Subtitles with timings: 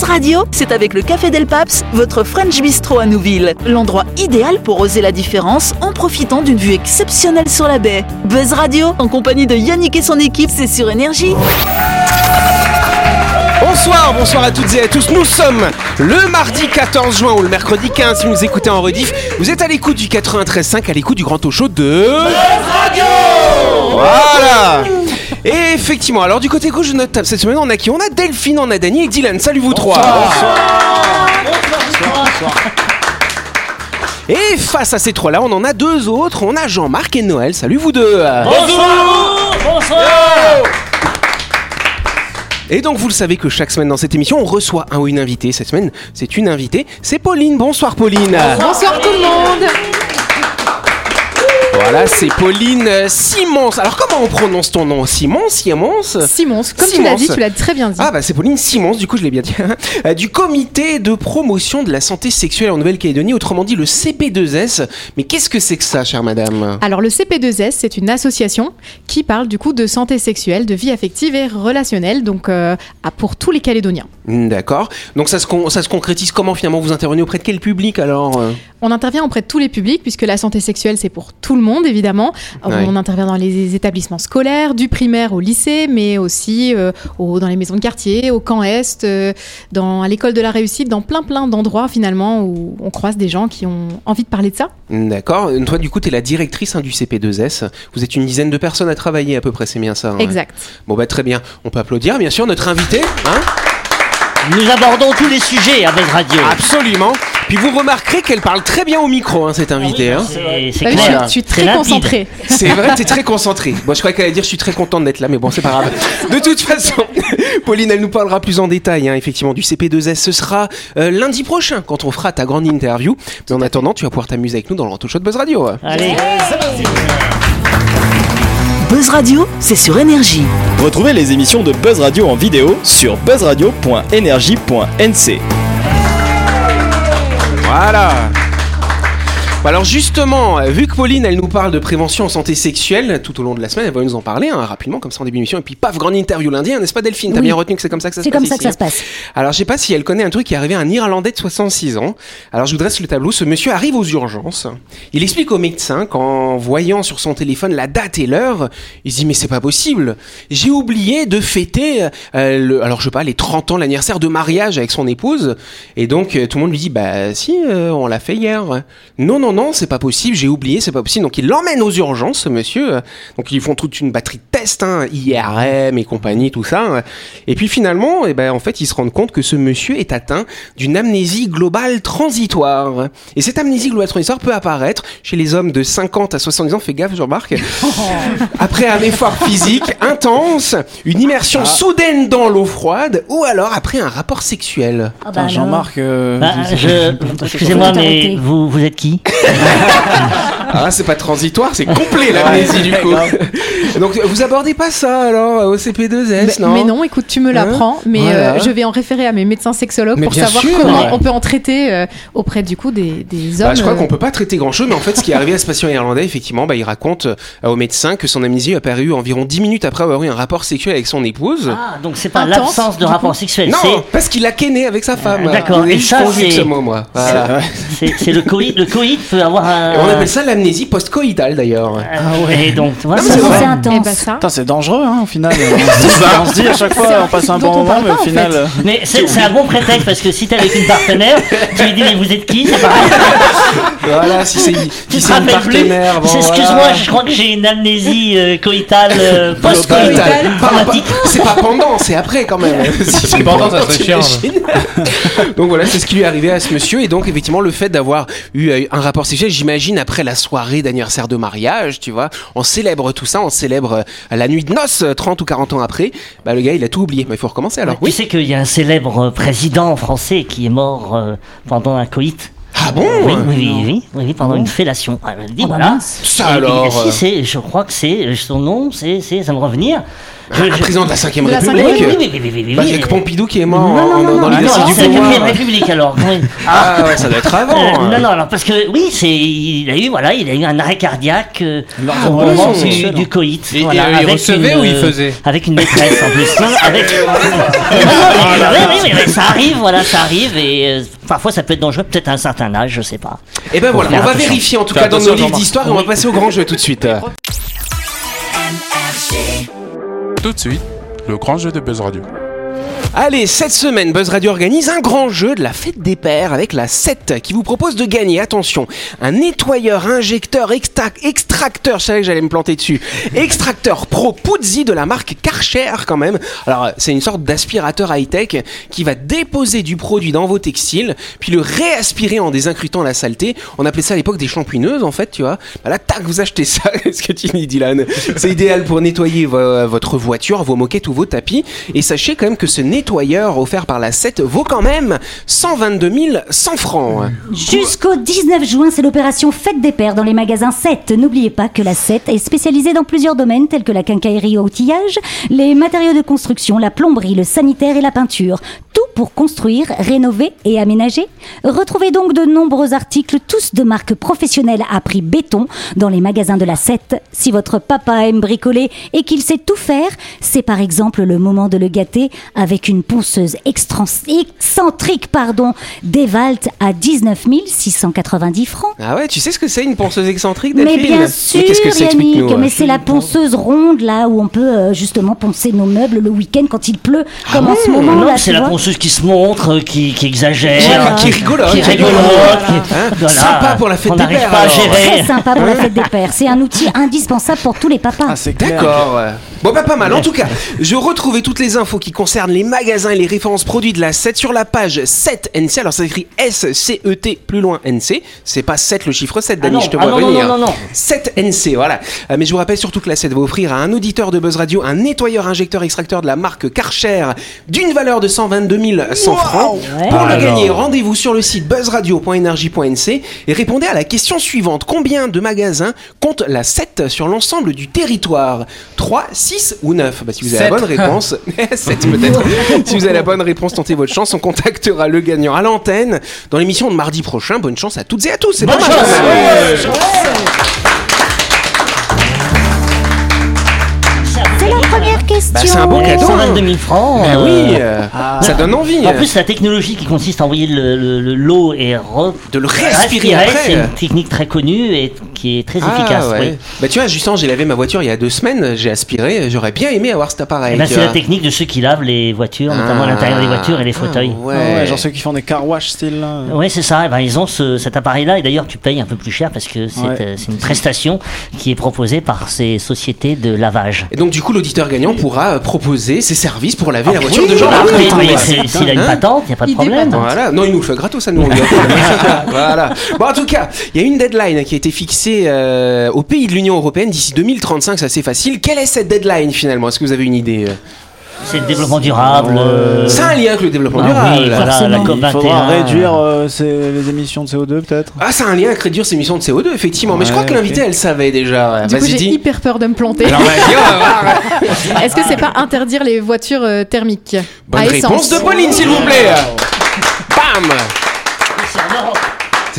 [0.00, 3.54] Buzz Radio, c'est avec le Café Del Paps, votre French Bistro à Nouville.
[3.66, 8.06] L'endroit idéal pour oser la différence en profitant d'une vue exceptionnelle sur la baie.
[8.24, 11.34] Buzz Radio, en compagnie de Yannick et son équipe, c'est sur Énergie.
[13.60, 15.10] Bonsoir, bonsoir à toutes et à tous.
[15.10, 15.68] Nous sommes
[15.98, 19.12] le mardi 14 juin ou le mercredi 15 si vous nous écoutez en rediff.
[19.38, 22.06] Vous êtes à l'écoute du 93.5, à l'écoute du grand talk show de...
[22.06, 23.04] Radio
[23.92, 25.09] Voilà
[25.44, 27.96] Et effectivement, alors du côté gauche de notre table cette semaine, on a qui On
[27.96, 29.38] a Delphine, on a Dany et Dylan.
[29.38, 30.00] Salut vous trois
[34.28, 36.42] Et face à ces trois-là, on en a deux autres.
[36.42, 37.54] On a Jean-Marc et Noël.
[37.54, 38.22] Salut vous deux
[42.68, 45.08] Et donc vous le savez que chaque semaine dans cette émission, on reçoit un ou
[45.08, 45.52] une invitée.
[45.52, 46.86] Cette semaine, c'est une invitée.
[47.02, 47.56] C'est Pauline.
[47.56, 48.36] Bonsoir Pauline.
[48.60, 49.99] Bonsoir tout le monde
[51.74, 53.70] Voilà, c'est Pauline euh, Simons.
[53.78, 55.06] Alors comment on prononce ton nom?
[55.06, 56.02] Simons Simons?
[56.26, 57.96] Simons, comme tu l'as dit, tu l'as très bien dit.
[57.98, 59.54] Ah bah c'est Pauline Simons, du coup je l'ai bien dit,
[60.06, 64.86] Euh, du comité de promotion de la santé sexuelle en Nouvelle-Calédonie, autrement dit le CP2S.
[65.16, 66.78] Mais qu'est-ce que c'est que ça, chère madame?
[66.80, 68.72] Alors le CP2S, c'est une association
[69.06, 72.76] qui parle du coup de santé sexuelle, de vie affective et relationnelle, donc euh,
[73.16, 74.06] pour tous les Calédoniens.
[74.26, 74.88] Hmm, D'accord.
[75.16, 76.80] Donc ça se, ça se concrétise comment finalement?
[76.80, 78.40] Vous intervenez auprès de quel public alors?
[78.82, 81.59] On intervient auprès de tous les publics puisque la santé sexuelle c'est pour tout le
[81.60, 82.32] monde évidemment.
[82.66, 82.84] Euh, Ouais.
[82.86, 87.48] On intervient dans les établissements scolaires, du primaire au lycée, mais aussi euh, au- dans
[87.48, 89.32] les maisons de quartier, au camp Est, euh,
[89.72, 93.28] dans, à l'école de la réussite, dans plein plein d'endroits finalement où on croise des
[93.28, 94.68] gens qui ont envie de parler de ça.
[94.88, 95.50] Hmm, D'accord.
[95.66, 97.68] Toi du coup tu es la directrice hein, du CP2S.
[97.94, 100.18] Vous êtes une dizaine de personnes à travailler à peu près, c'est bien ça hein?
[100.18, 100.54] Exact.
[100.86, 101.40] Bon bah très bien.
[101.64, 103.00] On peut applaudir bien sûr notre invité.
[103.26, 103.40] Hein?
[104.50, 106.40] Nous abordons tous les sujets à Buzz Radio.
[106.50, 107.12] Absolument.
[107.48, 110.12] Puis vous remarquerez qu'elle parle très bien au micro, hein, cette invitée.
[110.12, 110.24] hein.
[110.26, 111.22] C'est vu, je, suis- clair.
[111.24, 111.78] je suis C'est très limpide.
[111.78, 112.26] concentrée.
[112.48, 113.74] C'est vrai, t'es très concentré.
[113.84, 115.60] Bon, je croyais qu'elle allait dire je suis très contente d'être là, mais bon, c'est
[115.62, 115.90] pas grave.
[116.30, 116.94] De toute façon,
[117.66, 120.14] Pauline, elle nous parlera plus en détail, hein, effectivement, du CP2S.
[120.16, 123.16] Ce sera euh, lundi prochain, quand on fera ta grande interview.
[123.48, 125.36] Mais en attendant, tu vas pouvoir t'amuser avec nous dans le Ranto Show de Buzz
[125.36, 125.68] Radio.
[125.82, 126.14] Allez,
[128.90, 130.42] Buzz Radio, c'est sur Énergie.
[130.82, 135.40] Retrouvez les émissions de Buzz Radio en vidéo sur buzzradio.energie.nc.
[137.62, 138.10] Voilà.
[139.62, 143.38] Bon, Alors justement, vu que Pauline, elle nous parle de prévention en santé sexuelle tout
[143.40, 145.26] au long de la semaine, elle va nous en parler hein, rapidement, comme ça en
[145.26, 147.32] début d'émission, et puis paf, grande interview lundi, hein, n'est-ce pas Delphine?
[147.34, 147.44] T'as Oui.
[147.46, 148.62] bien retenu que c'est comme ça que ça se C'est passe comme ça ici, que
[148.64, 149.04] ça hein se passe.
[149.34, 151.30] Alors, je sais pas si elle connaît un truc qui est arrivé à un Irlandais
[151.32, 152.16] de 66 ans.
[152.52, 153.32] Alors, je vous dresse le tableau.
[153.32, 154.66] Ce monsieur arrive aux urgences.
[155.12, 158.70] Il explique au médecin qu'en voyant sur son téléphone la date et l'heure,
[159.04, 160.16] il se dit, mais c'est pas possible.
[160.50, 164.28] J'ai oublié de fêter, euh, le, alors je sais pas, les 30 ans, l'anniversaire de
[164.28, 165.56] mariage avec son épouse.
[165.96, 168.64] Et donc, euh, tout le monde lui dit, bah, si, euh, on l'a fait hier.
[169.18, 170.36] Non, non, non, c'est pas possible.
[170.36, 171.24] J'ai oublié, c'est pas possible.
[171.24, 173.00] Donc, il l'emmène aux urgences, ce monsieur.
[173.36, 177.02] Donc, ils font toute une batterie de tests, hein, IRM et compagnie, tout ça.
[177.46, 180.12] Et puis finalement, eh ben, en fait, ils se rendent compte que ce monsieur est
[180.12, 180.44] atteint
[180.76, 183.08] d'une amnésie globale transitoire.
[183.36, 186.80] Et cette amnésie globale transitoire peut apparaître chez les hommes de 50 à 70 ans,
[186.80, 187.54] fais gaffe Jean-Marc,
[188.58, 190.74] après un effort physique intense,
[191.04, 195.12] une immersion soudaine dans l'eau froide, ou alors après un rapport sexuel.
[195.24, 195.48] Ah bah.
[195.48, 197.44] Jean-Marc, euh, bah, je- je...
[197.44, 199.20] excusez-moi, mais vous êtes qui?
[200.72, 203.12] Ah, c'est pas transitoire, c'est complet l'amnésie du coup.
[203.98, 207.50] Donc vous abordez pas ça alors au CP2S, Mais- non mais non, écoute, tu me
[207.50, 208.54] Hein l'apprends, mais Voilà.
[208.54, 211.08] euh, je vais en référer à mes médecins sexologues Mais pour savoir sûr, comment ouais.
[211.10, 213.70] on peut en traiter euh, auprès du coup des, des hommes.
[213.70, 215.32] Bah, je crois euh, qu'on peut pas traiter grand chose, mais en fait, ce qui
[215.32, 217.34] est arrivé à ce patient irlandais, effectivement, bah, il raconte euh,
[217.64, 220.62] au médecin que son amnésie est apparue environ 10 minutes après avoir eu un rapport
[220.62, 221.68] sexuel avec son épouse.
[221.72, 223.36] Ah, donc c'est pas l'absence de rapport coup.
[223.36, 224.02] sexuel, non, c'est...
[224.12, 225.48] parce qu'il a kenné avec sa femme.
[225.48, 227.06] Euh, d'accord, et ça, c'est- ce mot, moi.
[227.12, 227.58] Voilà.
[227.98, 228.78] C'est c'est le coït.
[228.78, 229.92] Le coït peut avoir un.
[229.92, 231.92] Et on appelle ça l'amnésie post-coïtale, d'ailleurs.
[232.12, 232.68] Ah ouais.
[232.68, 233.20] Et donc, c'est vrai.
[233.24, 234.04] eh intense.
[234.04, 234.32] ben ça.
[234.34, 235.52] Putain, c'est dangereux, hein, au final.
[235.60, 238.00] On se dit, on se dit à chaque fois, on passe un bon on moment,
[238.04, 238.50] mais au final.
[238.52, 238.58] fait.
[238.58, 241.36] euh, Mais c'est un bon prétexte parce que si t'es avec une partenaire,
[241.76, 243.02] tu lui dis mais vous êtes qui C'est pareil.
[244.02, 246.94] Voilà, si c'est Tu si te rappelles plus Excuse-moi, voilà.
[246.94, 250.50] je crois que j'ai une amnésie euh, coïtale euh, post-coïtale.
[251.26, 252.82] C'est pas pendant, c'est après quand même.
[253.02, 254.20] Si c'est pendant, ça serait chiant.
[255.56, 257.02] donc voilà, c'est ce qui lui est arrivé à ce monsieur.
[257.02, 261.28] Et donc, effectivement, le fait d'avoir eu un rapport sexuel, j'imagine, après la soirée d'anniversaire
[261.28, 265.02] de mariage, tu vois, on célèbre tout ça, on célèbre euh, la nuit de noces,
[265.02, 266.12] euh, 30 ou 40 ans après.
[266.44, 267.26] Bah, le gars, il a tout oublié.
[267.28, 267.96] Mais il faut recommencer alors.
[267.98, 268.12] Tu Oui.
[268.12, 271.34] sais qu'il y a un célèbre président français qui est mort euh,
[271.68, 272.52] pendant un coït.
[272.82, 273.04] Ah bon?
[273.24, 275.18] Oui, oui, oui, oui, pendant une fellation.
[275.24, 275.90] Ah, bah voilà.
[275.90, 276.20] mince.
[276.24, 277.10] Ça alors, Si, euh.
[277.10, 280.02] c'est, je crois que c'est euh, son nom, c'est, c'est, ça me revenir.
[280.52, 281.86] Je- Un je- président de la 5ème De la République.
[281.86, 282.88] Oui, oui, oui, oui, oui, oui, Bah, oui.
[282.90, 284.60] il y a que Pompidou qui est mort Non, non, en- non, dans non, ah,
[284.60, 285.30] non, du c'est la pouvoir.
[285.32, 286.16] 4ème République alors.
[286.18, 286.40] Oui.
[286.66, 287.72] Ah ouais, ça doit être avant.
[287.72, 288.08] Euh, hein.
[288.12, 290.76] non, non, alors parce que oui, c'est, il a eu, voilà, il a eu un
[290.80, 291.82] arrêt cardiaque euh,
[292.26, 292.72] au moment
[293.14, 293.64] du, coït.
[293.74, 296.30] Et- et, voilà, il avec recevait une, ou il euh, faisait Avec une maîtresse en
[296.30, 296.60] plus.
[296.60, 297.04] Non, avec.
[297.12, 301.52] Non, non, mais- oui, oui, oui, oui, ça arrive, voilà, ça arrive et euh, parfois
[301.52, 303.38] ça peut être dangereux, peut-être à un certain âge, je sais pas.
[303.72, 304.38] Et ben voilà, on va attention.
[304.48, 305.54] vérifier en tout Fais cas dans nos livres Jean-Marc.
[305.54, 307.06] d'histoire et on va passer au grand jeu tout de suite.
[310.42, 310.80] Tout de suite,
[311.28, 312.22] le grand jeu de Buzz Radio.
[313.12, 316.72] Allez, cette semaine, Buzz Radio organise un grand jeu de la fête des pères avec
[316.72, 318.86] la 7 qui vous propose de gagner, attention,
[319.20, 323.00] un nettoyeur, injecteur, extra- extracteur, je savais que j'allais me planter dessus,
[323.34, 326.38] extracteur pro Puzzi de la marque Karcher quand même.
[326.68, 331.50] Alors, c'est une sorte d'aspirateur high-tech qui va déposer du produit dans vos textiles, puis
[331.50, 333.56] le réaspirer en désincrutant la saleté.
[333.78, 335.58] On appelait ça à l'époque des champouineuses en fait, tu vois.
[335.82, 338.06] Bah là, tac, vous achetez ça, ce que tu dis Dylan?
[338.36, 341.64] C'est idéal pour nettoyer vo- votre voiture, vos moquettes ou vos tapis.
[341.92, 342.99] Et sachez quand même que ce nettoyeur
[343.56, 346.10] offert par la 7 vaut quand même 122
[346.50, 347.30] 100 francs.
[347.52, 351.12] Jusqu'au 19 juin, c'est l'opération Fête des Pères dans les magasins 7.
[351.12, 354.62] N'oubliez pas que la 7 est spécialisée dans plusieurs domaines tels que la quincaillerie au
[354.62, 355.18] outillage,
[355.48, 358.60] les matériaux de construction, la plomberie, le sanitaire et la peinture.
[358.92, 361.26] Tout pour construire, rénover et aménager.
[361.64, 365.66] Retrouvez donc de nombreux articles, tous de marques professionnelles à prix béton,
[365.96, 367.22] dans les magasins de la 7.
[367.32, 370.10] Si votre papa aime bricoler et qu'il sait tout faire,
[370.40, 375.72] c'est par exemple le moment de le gâter avec une ponceuse extrans- excentrique pardon,
[376.02, 378.90] Dewalt à 19 690 francs.
[379.00, 381.66] Ah ouais, tu sais ce que c'est une ponceuse excentrique Mais Delphine bien sûr, Mais
[381.66, 382.56] qu'est-ce que c'est Yannick, Explique-nous.
[382.58, 386.30] mais c'est la ponceuse ronde là où on peut euh, justement poncer nos meubles le
[386.30, 388.36] week-end quand il pleut, comme en ce moment non, là.
[388.36, 390.82] c'est la ponceuse qui se montre, euh, qui, qui exagère.
[390.86, 391.12] Voilà.
[391.12, 391.70] Qui est rigolote.
[391.72, 392.02] Qui qui-
[392.92, 393.28] Hein voilà.
[393.34, 394.72] Sympa pour la fête On des pères, pas à alors.
[394.90, 395.24] Très gérer.
[395.26, 396.30] sympa pour la fête des pères.
[396.32, 398.24] C'est un outil indispensable pour tous les papas.
[398.28, 398.56] Ah, c'est.
[398.58, 399.20] D'accord.
[399.62, 400.12] Bon bah pas mal.
[400.14, 400.46] En tout cas,
[400.80, 404.14] je retrouvais toutes les infos qui concernent les magasins et les références produits de la
[404.14, 405.80] 7 sur la page 7NC.
[405.80, 408.22] Alors ça s'écrit S-C-E-T plus loin NC.
[408.42, 410.26] C'est pas 7 le chiffre 7, Ah Dani, non, je te ah vois non, non,
[410.28, 410.48] venir.
[410.48, 410.74] non, non, non.
[410.94, 412.00] 7NC, voilà.
[412.30, 414.38] Euh, mais je vous rappelle surtout que la 7 va offrir à un auditeur de
[414.38, 417.26] Buzz Radio un nettoyeur injecteur extracteur de la marque Karcher
[417.68, 418.80] d'une valeur de 122
[419.12, 419.78] 100 francs.
[419.98, 420.08] Ouais.
[420.08, 424.84] Pour le gagner, rendez-vous sur le site buzzradio.energie.nc et répondez à la question suivante.
[424.84, 428.64] Combien de magasins compte la 7 sur l'ensemble du territoire?
[428.96, 431.34] 3, 6 ou 9 bah, Si vous avez la bonne réponse,
[431.74, 432.40] 7 peut-être.
[432.84, 434.34] si vous avez la bonne réponse, tentez votre chance.
[434.34, 436.20] On contactera le gagnant à l'antenne
[436.50, 437.58] dans l'émission de mardi prochain.
[437.58, 438.52] Bonne chance à toutes et à tous.
[438.52, 438.78] C'est pas
[445.62, 446.26] Bah, c'est un bon Ouais, cadeau.
[446.26, 447.22] 122 000 francs.
[447.22, 448.00] Bah euh, oui, euh,
[448.40, 449.06] ça donne envie.
[449.06, 452.58] En plus, la technologie qui consiste à envoyer le- le- le- l'eau et re- De
[452.58, 456.24] le respirer, c'est une technique très connue et qui est très efficace.
[456.28, 456.38] Ah, ouais.
[456.40, 456.58] oui.
[456.80, 459.48] Bah tu vois, justement, j'ai lavé ma voiture il y a deux semaines, j'ai aspiré,
[459.50, 460.78] j'aurais bien aimé avoir cet appareil.
[460.78, 463.80] Tu c'est la technique de ceux qui lavent les voitures, notamment à l'intérieur des voitures
[463.80, 464.32] et les fauteuils.
[464.42, 464.54] Ah, ouais.
[464.56, 466.20] Ah ouais, genre ceux qui font des car wash style.
[466.20, 466.42] là.
[466.54, 467.02] Ouais, c'est ça.
[467.06, 469.50] Eh ben, ils ont ce- cet appareil-là et d'ailleurs tu payes un peu plus cher
[469.50, 470.16] parce que c'est Ouais.
[470.20, 471.18] euh, c'est une prestation
[471.58, 474.06] qui est proposée par ces sociétés de lavage.
[474.12, 477.42] Et donc du coup, l'auditeur gagnant pourra proposer ses services pour laver la Ah voiture
[477.42, 477.88] oui, de Jean-Marc.
[478.38, 480.10] c'est- S'il a une Hein patente, il n'y a pas de problème.
[480.10, 481.42] Voilà, non, il nous le fait gratos, ça nous.
[482.48, 482.92] voilà.
[483.18, 486.22] Bon, en tout cas, il y a une deadline qui a été fixée euh, au
[486.22, 488.60] pays de l'Union européenne d'ici 2035, c'est assez facile.
[488.60, 489.88] Quelle est cette deadline finalement?
[489.88, 490.72] Est-ce que vous avez une idée euh?
[491.44, 492.56] C'est le développement durable.
[492.58, 494.28] euh, C'est un lien avec le développement ah durable.
[494.38, 495.04] oui, voilà, la Forcément.
[495.04, 495.30] COP Il 21.
[495.32, 498.12] faudra réduire euh, ces- les émissions de CO2 peut-être.
[498.20, 500.16] Ah, c'est un lien avec réduire ses émissions de CO2, effectivement.
[500.16, 501.86] Mais je crois que l'invité, elle savait déjà.
[501.86, 503.26] Du coup, j'ai hyper peur de me planter.
[503.26, 505.02] Alors, vas-y, on va voir.
[505.02, 507.36] Est-ce que c'est pas interdire les voitures euh, thermiques?
[507.66, 509.34] Bonne à réponse essence de Pauline, s'il vous plaît.
[510.36, 510.70] Bam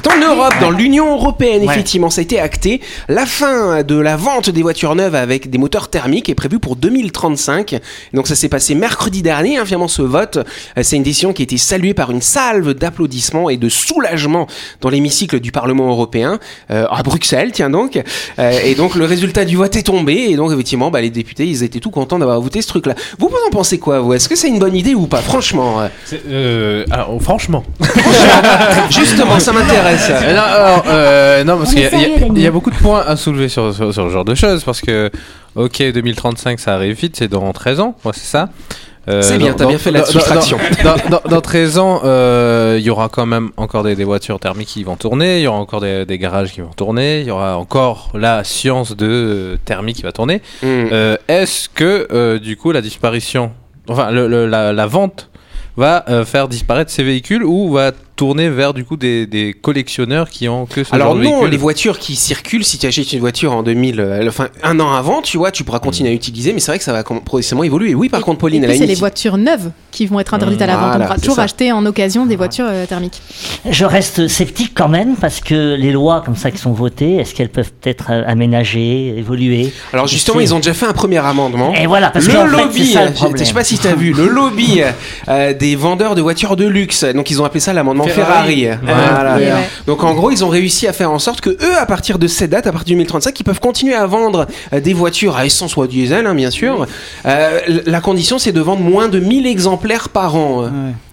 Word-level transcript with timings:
C'est 0.04 0.12
en 0.12 0.18
Europe. 0.36 0.54
Dans 0.62 0.72
l'Union 0.72 1.14
européenne, 1.14 1.64
Ouais. 1.64 1.74
effectivement, 1.74 2.10
ça 2.10 2.22
a 2.22 2.24
été 2.24 2.40
acté. 2.40 2.82
La 3.08 3.26
fin 3.26 3.84
de 3.84 3.96
la 3.98 4.16
vente 4.16 4.50
des 4.50 4.62
voitures 4.62 4.96
neuves 4.96 5.16
avec 5.16 5.50
des 5.50 5.58
moteurs 5.58 5.90
thermiques 5.90 6.30
est 6.30 6.36
prévue 6.36 6.60
pour 6.60 6.76
2035. 6.76 7.80
Donc 8.14 8.28
ça 8.28 8.36
s'est 8.36 8.50
passé 8.50 8.74
mercredi 8.76 9.22
dernier, 9.22 9.58
hein, 9.58 9.66
finalement, 9.66 9.88
ce 9.88 10.02
vote. 10.02 10.38
Euh, 10.78 10.82
C'est 10.84 10.96
une 10.96 11.04
décision 11.04 11.34
qui 11.34 11.42
a 11.42 11.46
été 11.46 11.58
saluée 11.58 11.94
par 11.94 12.12
une 12.12 12.22
salve 12.22 12.74
d'applaudissements 12.74 13.50
et 13.50 13.58
de 13.58 13.70
soulagement 13.70 14.48
dans 14.82 14.90
l'hémicycle 14.90 15.40
du 15.40 15.52
Parlement 15.52 15.90
européen, 15.90 16.40
euh, 16.72 16.86
à 16.90 17.04
Bruxelles, 17.04 17.52
tiens 17.54 17.70
donc. 17.70 18.02
Euh, 18.40 18.52
et 18.64 18.76
donc 18.76 18.96
le 18.96 19.06
résultat 19.06 19.46
du 19.46 19.56
vote 19.58 19.76
est 19.76 19.84
tombé. 19.84 20.14
Et 20.30 20.36
donc, 20.36 20.52
effectivement, 20.52 20.90
bah, 20.92 21.02
les 21.02 21.10
députés, 21.10 21.46
ils 21.46 21.64
étaient 21.64 21.80
tout 21.80 21.92
contents 21.92 22.20
d'avoir 22.20 22.40
voté 22.42 22.62
ce 22.62 22.68
truc-là. 22.68 22.96
Vous, 23.20 23.28
vous 23.28 23.38
en 23.48 23.52
pensez 23.52 23.78
quoi, 23.78 24.00
vous? 24.00 24.14
Est-ce 24.14 24.28
que 24.30 24.36
c'est 24.36 24.48
une 24.50 24.60
bonne 24.60 24.76
idée 24.76 24.96
ou 24.96 25.08
pas? 25.08 25.22
Franchement, 25.22 25.82
euh, 25.82 25.88
euh, 26.30 26.86
alors, 26.92 27.22
franchement. 27.22 27.64
justement, 28.90 29.40
ça 29.40 29.52
m'intéresse. 29.52 29.91
Euh, 29.92 30.34
non, 30.36 30.42
alors, 30.42 30.84
euh, 30.88 31.44
non, 31.44 31.58
parce 31.58 31.72
qu'il 31.74 31.82
y, 31.84 31.86
a- 31.86 31.90
y 32.40 32.42
y 32.46 32.50
beaucoup 32.50 32.72
de 32.72 32.76
points 32.76 33.04
à 33.06 33.16
soulever 33.16 33.50
sur, 33.50 33.74
sur, 33.74 33.94
sur 33.94 34.06
ce 34.08 34.10
genre 34.10 34.26
de 34.26 34.36
choses. 34.36 34.64
Parce 34.64 34.82
que, 34.82 35.10
ok, 35.56 35.82
2035, 35.92 36.60
ça 36.60 36.74
arrive 36.76 36.96
vite, 36.96 37.16
c'est 37.18 37.28
dans 37.28 37.52
13 37.52 37.80
ans, 37.80 37.96
ouais, 38.06 38.12
c'est 38.14 38.26
ça. 38.30 38.50
Euh, 39.10 39.24
C'est 39.24 39.40
bien, 39.40 39.50
dans- 39.52 39.56
t'as 39.58 39.66
bien 39.66 39.78
dans- 39.78 39.80
fait 39.80 39.90
la 39.92 40.00
dans- 40.02 40.06
dans- 40.06 40.12
soustraction. 40.12 40.58
Dans, 40.84 40.96
dans- 41.10 41.28
dans 41.28 41.42
13 41.42 41.80
ans, 41.80 42.02
euh, 42.04 42.76
il 42.80 42.84
y 42.86 42.92
aura 42.92 43.10
quand 43.10 43.26
même 43.26 43.50
encore 43.58 43.82
des, 43.84 43.96
des 43.96 44.04
voitures 44.04 44.40
thermiques 44.40 44.68
qui 44.68 44.84
vont 44.84 44.96
tourner, 44.96 45.40
il 45.40 45.44
y 45.44 45.48
aura 45.48 45.58
encore 45.58 45.82
des, 45.82 46.06
des 46.06 46.20
garages 46.20 46.52
qui 46.54 46.62
vont 46.62 46.70
tourner, 46.76 47.22
il 47.22 47.26
y 47.28 47.32
aura 47.32 47.58
encore 47.58 48.12
la 48.14 48.44
science 48.44 48.96
de 48.96 49.08
euh, 49.10 49.58
thermique 49.66 49.96
qui 49.98 50.04
va 50.04 50.12
tourner. 50.12 50.44
Euh, 50.64 51.18
Est-ce 51.28 51.68
que, 51.68 52.08
euh, 52.14 52.38
du 52.38 52.58
coup, 52.58 52.72
la 52.72 52.82
disparition, 52.82 53.52
enfin, 53.90 54.12
le- 54.12 54.28
le- 54.28 54.46
la, 54.46 54.72
la 54.72 54.86
vente 54.86 55.30
va 55.78 56.06
euh, 56.10 56.24
faire 56.24 56.48
disparaître 56.48 56.92
ces 56.92 57.02
véhicules 57.04 57.44
ou 57.44 57.72
va 57.72 57.94
tourné 58.22 58.50
vers 58.52 58.76
du 58.76 58.84
coup 58.86 58.98
des, 58.98 59.26
des 59.26 59.52
collectionneurs 59.60 60.30
qui 60.30 60.48
ont 60.48 60.68
que 60.68 60.84
ce 60.84 60.94
Alors 60.94 61.08
genre 61.08 61.16
de 61.16 61.24
non, 61.24 61.30
véhicule. 61.32 61.50
les 61.50 61.58
voitures 61.58 61.98
qui 61.98 62.16
circulent, 62.16 62.64
si 62.64 62.78
tu 62.78 62.86
achètes 62.86 63.12
une 63.14 63.20
voiture 63.20 63.52
en 63.52 63.64
2000, 63.64 64.00
euh, 64.00 64.28
enfin 64.28 64.50
un 64.62 64.80
an 64.80 64.92
avant, 64.94 65.24
tu 65.24 65.38
vois, 65.38 65.50
tu 65.50 65.64
pourras 65.64 65.80
continuer 65.80 66.12
à 66.12 66.14
utiliser, 66.14 66.54
mais 66.54 66.60
c'est 66.60 66.70
vrai 66.70 66.78
que 66.78 66.84
ça 66.84 66.94
va 66.94 67.02
progressivement 67.04 67.64
évoluer. 67.64 67.96
Oui, 67.96 68.10
par 68.10 68.20
Et- 68.20 68.24
contre, 68.24 68.38
Pauline, 68.38 68.62
et 68.62 68.66
elle 68.66 68.70
a 68.70 68.74
puis 68.74 68.78
une 68.84 68.88
c'est 68.88 68.94
les 68.94 69.00
voitures 69.00 69.38
neuves 69.38 69.72
qui 69.90 70.06
vont 70.06 70.20
être 70.20 70.36
interdites 70.36 70.62
à 70.62 70.68
la 70.68 70.74
vente. 70.78 70.90
Voilà, 70.90 71.06
On 71.06 71.08
pourra 71.08 71.18
toujours 71.18 71.36
ça. 71.38 71.42
acheter 71.42 71.72
en 71.72 71.84
occasion 71.88 72.28
des 72.28 72.36
voitures 72.36 72.68
euh, 72.70 72.86
thermiques. 72.86 73.20
Je 73.68 73.86
reste 73.86 74.28
sceptique 74.28 74.74
quand 74.76 74.88
même 74.88 75.16
parce 75.16 75.40
que 75.40 75.74
les 75.76 75.92
lois 75.92 76.22
comme 76.24 76.36
ça 76.36 76.52
qui 76.52 76.60
sont 76.60 76.74
votées, 76.74 77.16
est-ce 77.16 77.34
qu'elles 77.34 77.50
peuvent 77.50 77.72
être 77.86 78.12
euh, 78.12 78.22
aménagées, 78.28 79.18
évoluer? 79.18 79.74
Alors 79.94 80.06
justement, 80.06 80.40
ils 80.42 80.54
ont 80.54 80.58
déjà 80.58 80.76
fait 80.76 80.86
un 80.86 80.94
premier 80.94 81.18
amendement. 81.18 81.74
Et 81.74 81.88
voilà, 81.88 82.12
parce 82.12 82.28
le 82.28 82.34
fait, 82.34 82.46
lobby, 82.46 82.86
c'est 82.86 82.94
ça 82.94 83.06
le 83.30 83.36
je 83.36 83.44
sais 83.46 83.54
pas 83.54 83.64
si 83.64 83.80
tu 83.80 83.88
as 83.88 83.96
vu, 83.96 84.14
le 84.14 84.28
lobby 84.28 84.82
euh, 85.28 85.54
des 85.54 85.76
vendeurs 85.76 86.14
de 86.14 86.22
voitures 86.22 86.56
de 86.56 86.66
luxe. 86.66 87.04
Donc 87.04 87.32
ils 87.32 87.42
ont 87.42 87.46
appelé 87.46 87.60
ça 87.60 87.74
l'amendement 87.74 88.06
Ferrari. 88.14 88.64
Ferrari. 88.64 88.78
Voilà. 88.84 89.36
Ouais. 89.36 89.70
Donc 89.88 90.04
en 90.04 90.14
gros, 90.14 90.32
ils 90.32 90.44
ont 90.44 90.50
réussi 90.50 90.88
à 90.88 90.94
faire 90.94 91.12
en 91.12 91.20
sorte 91.20 91.42
que 91.42 91.50
eux, 91.50 91.78
à 91.78 91.86
partir 91.86 92.20
de 92.20 92.28
cette 92.28 92.50
date, 92.52 92.68
à 92.68 92.72
partir 92.72 92.94
de 92.96 93.00
2035, 93.00 93.40
ils 93.40 93.44
peuvent 93.44 93.60
continuer 93.60 93.94
à 93.94 94.06
vendre 94.06 94.48
euh, 94.74 94.80
des 94.80 94.94
voitures 94.94 95.36
à 95.38 95.46
essence 95.46 95.76
ou 95.76 95.82
à 95.82 95.88
diesel, 95.88 96.26
hein, 96.26 96.36
bien 96.36 96.52
sûr. 96.52 96.86
Euh, 97.26 97.60
la 97.86 98.02
condition, 98.02 98.40
c'est 98.40 98.52
de 98.52 98.62
vendre 98.62 98.82
moins 98.82 99.08
de 99.08 99.20
1000 99.20 99.48
exemplaires 99.48 100.10
par 100.10 100.36
an. 100.36 100.70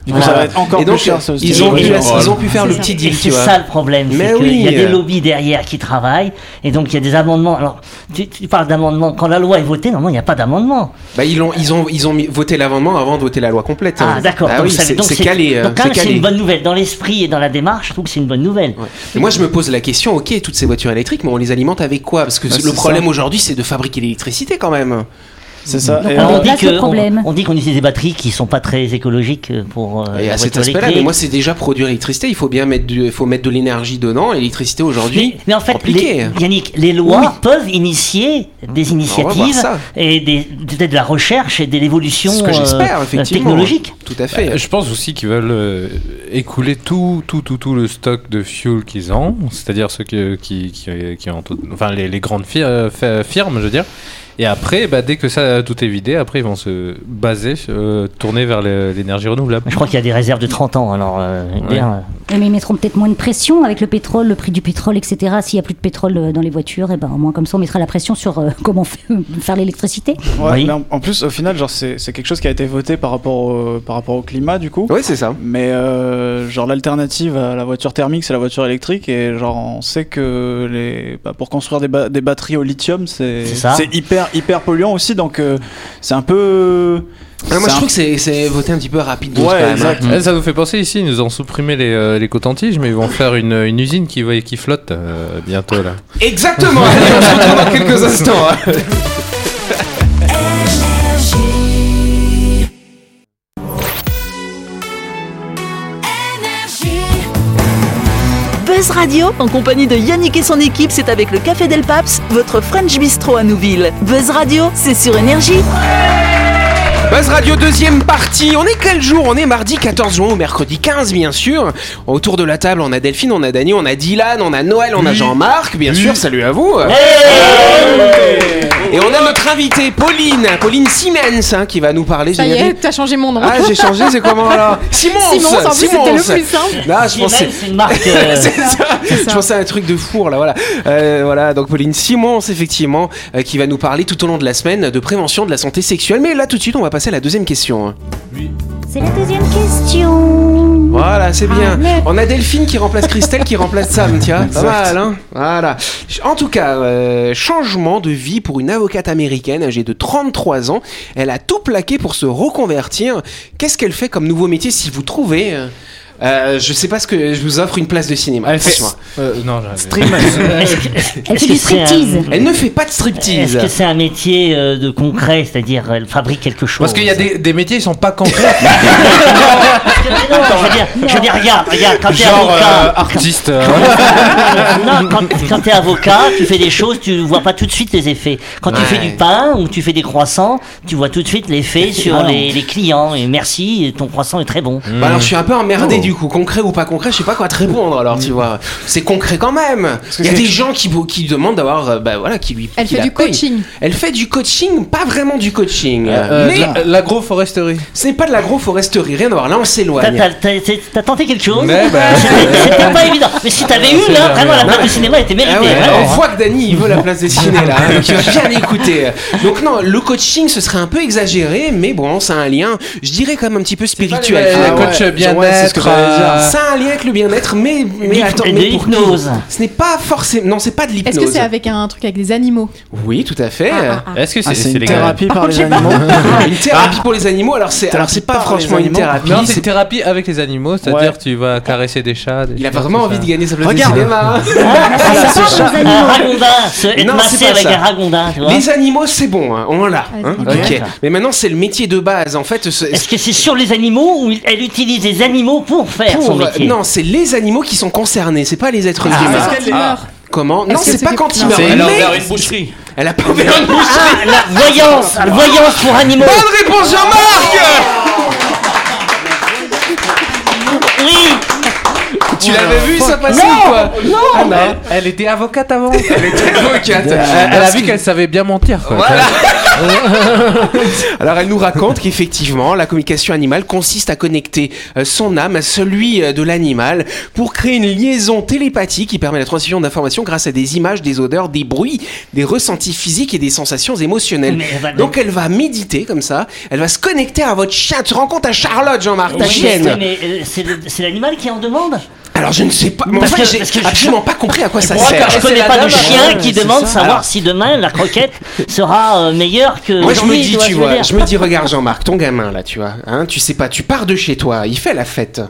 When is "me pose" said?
19.40-19.70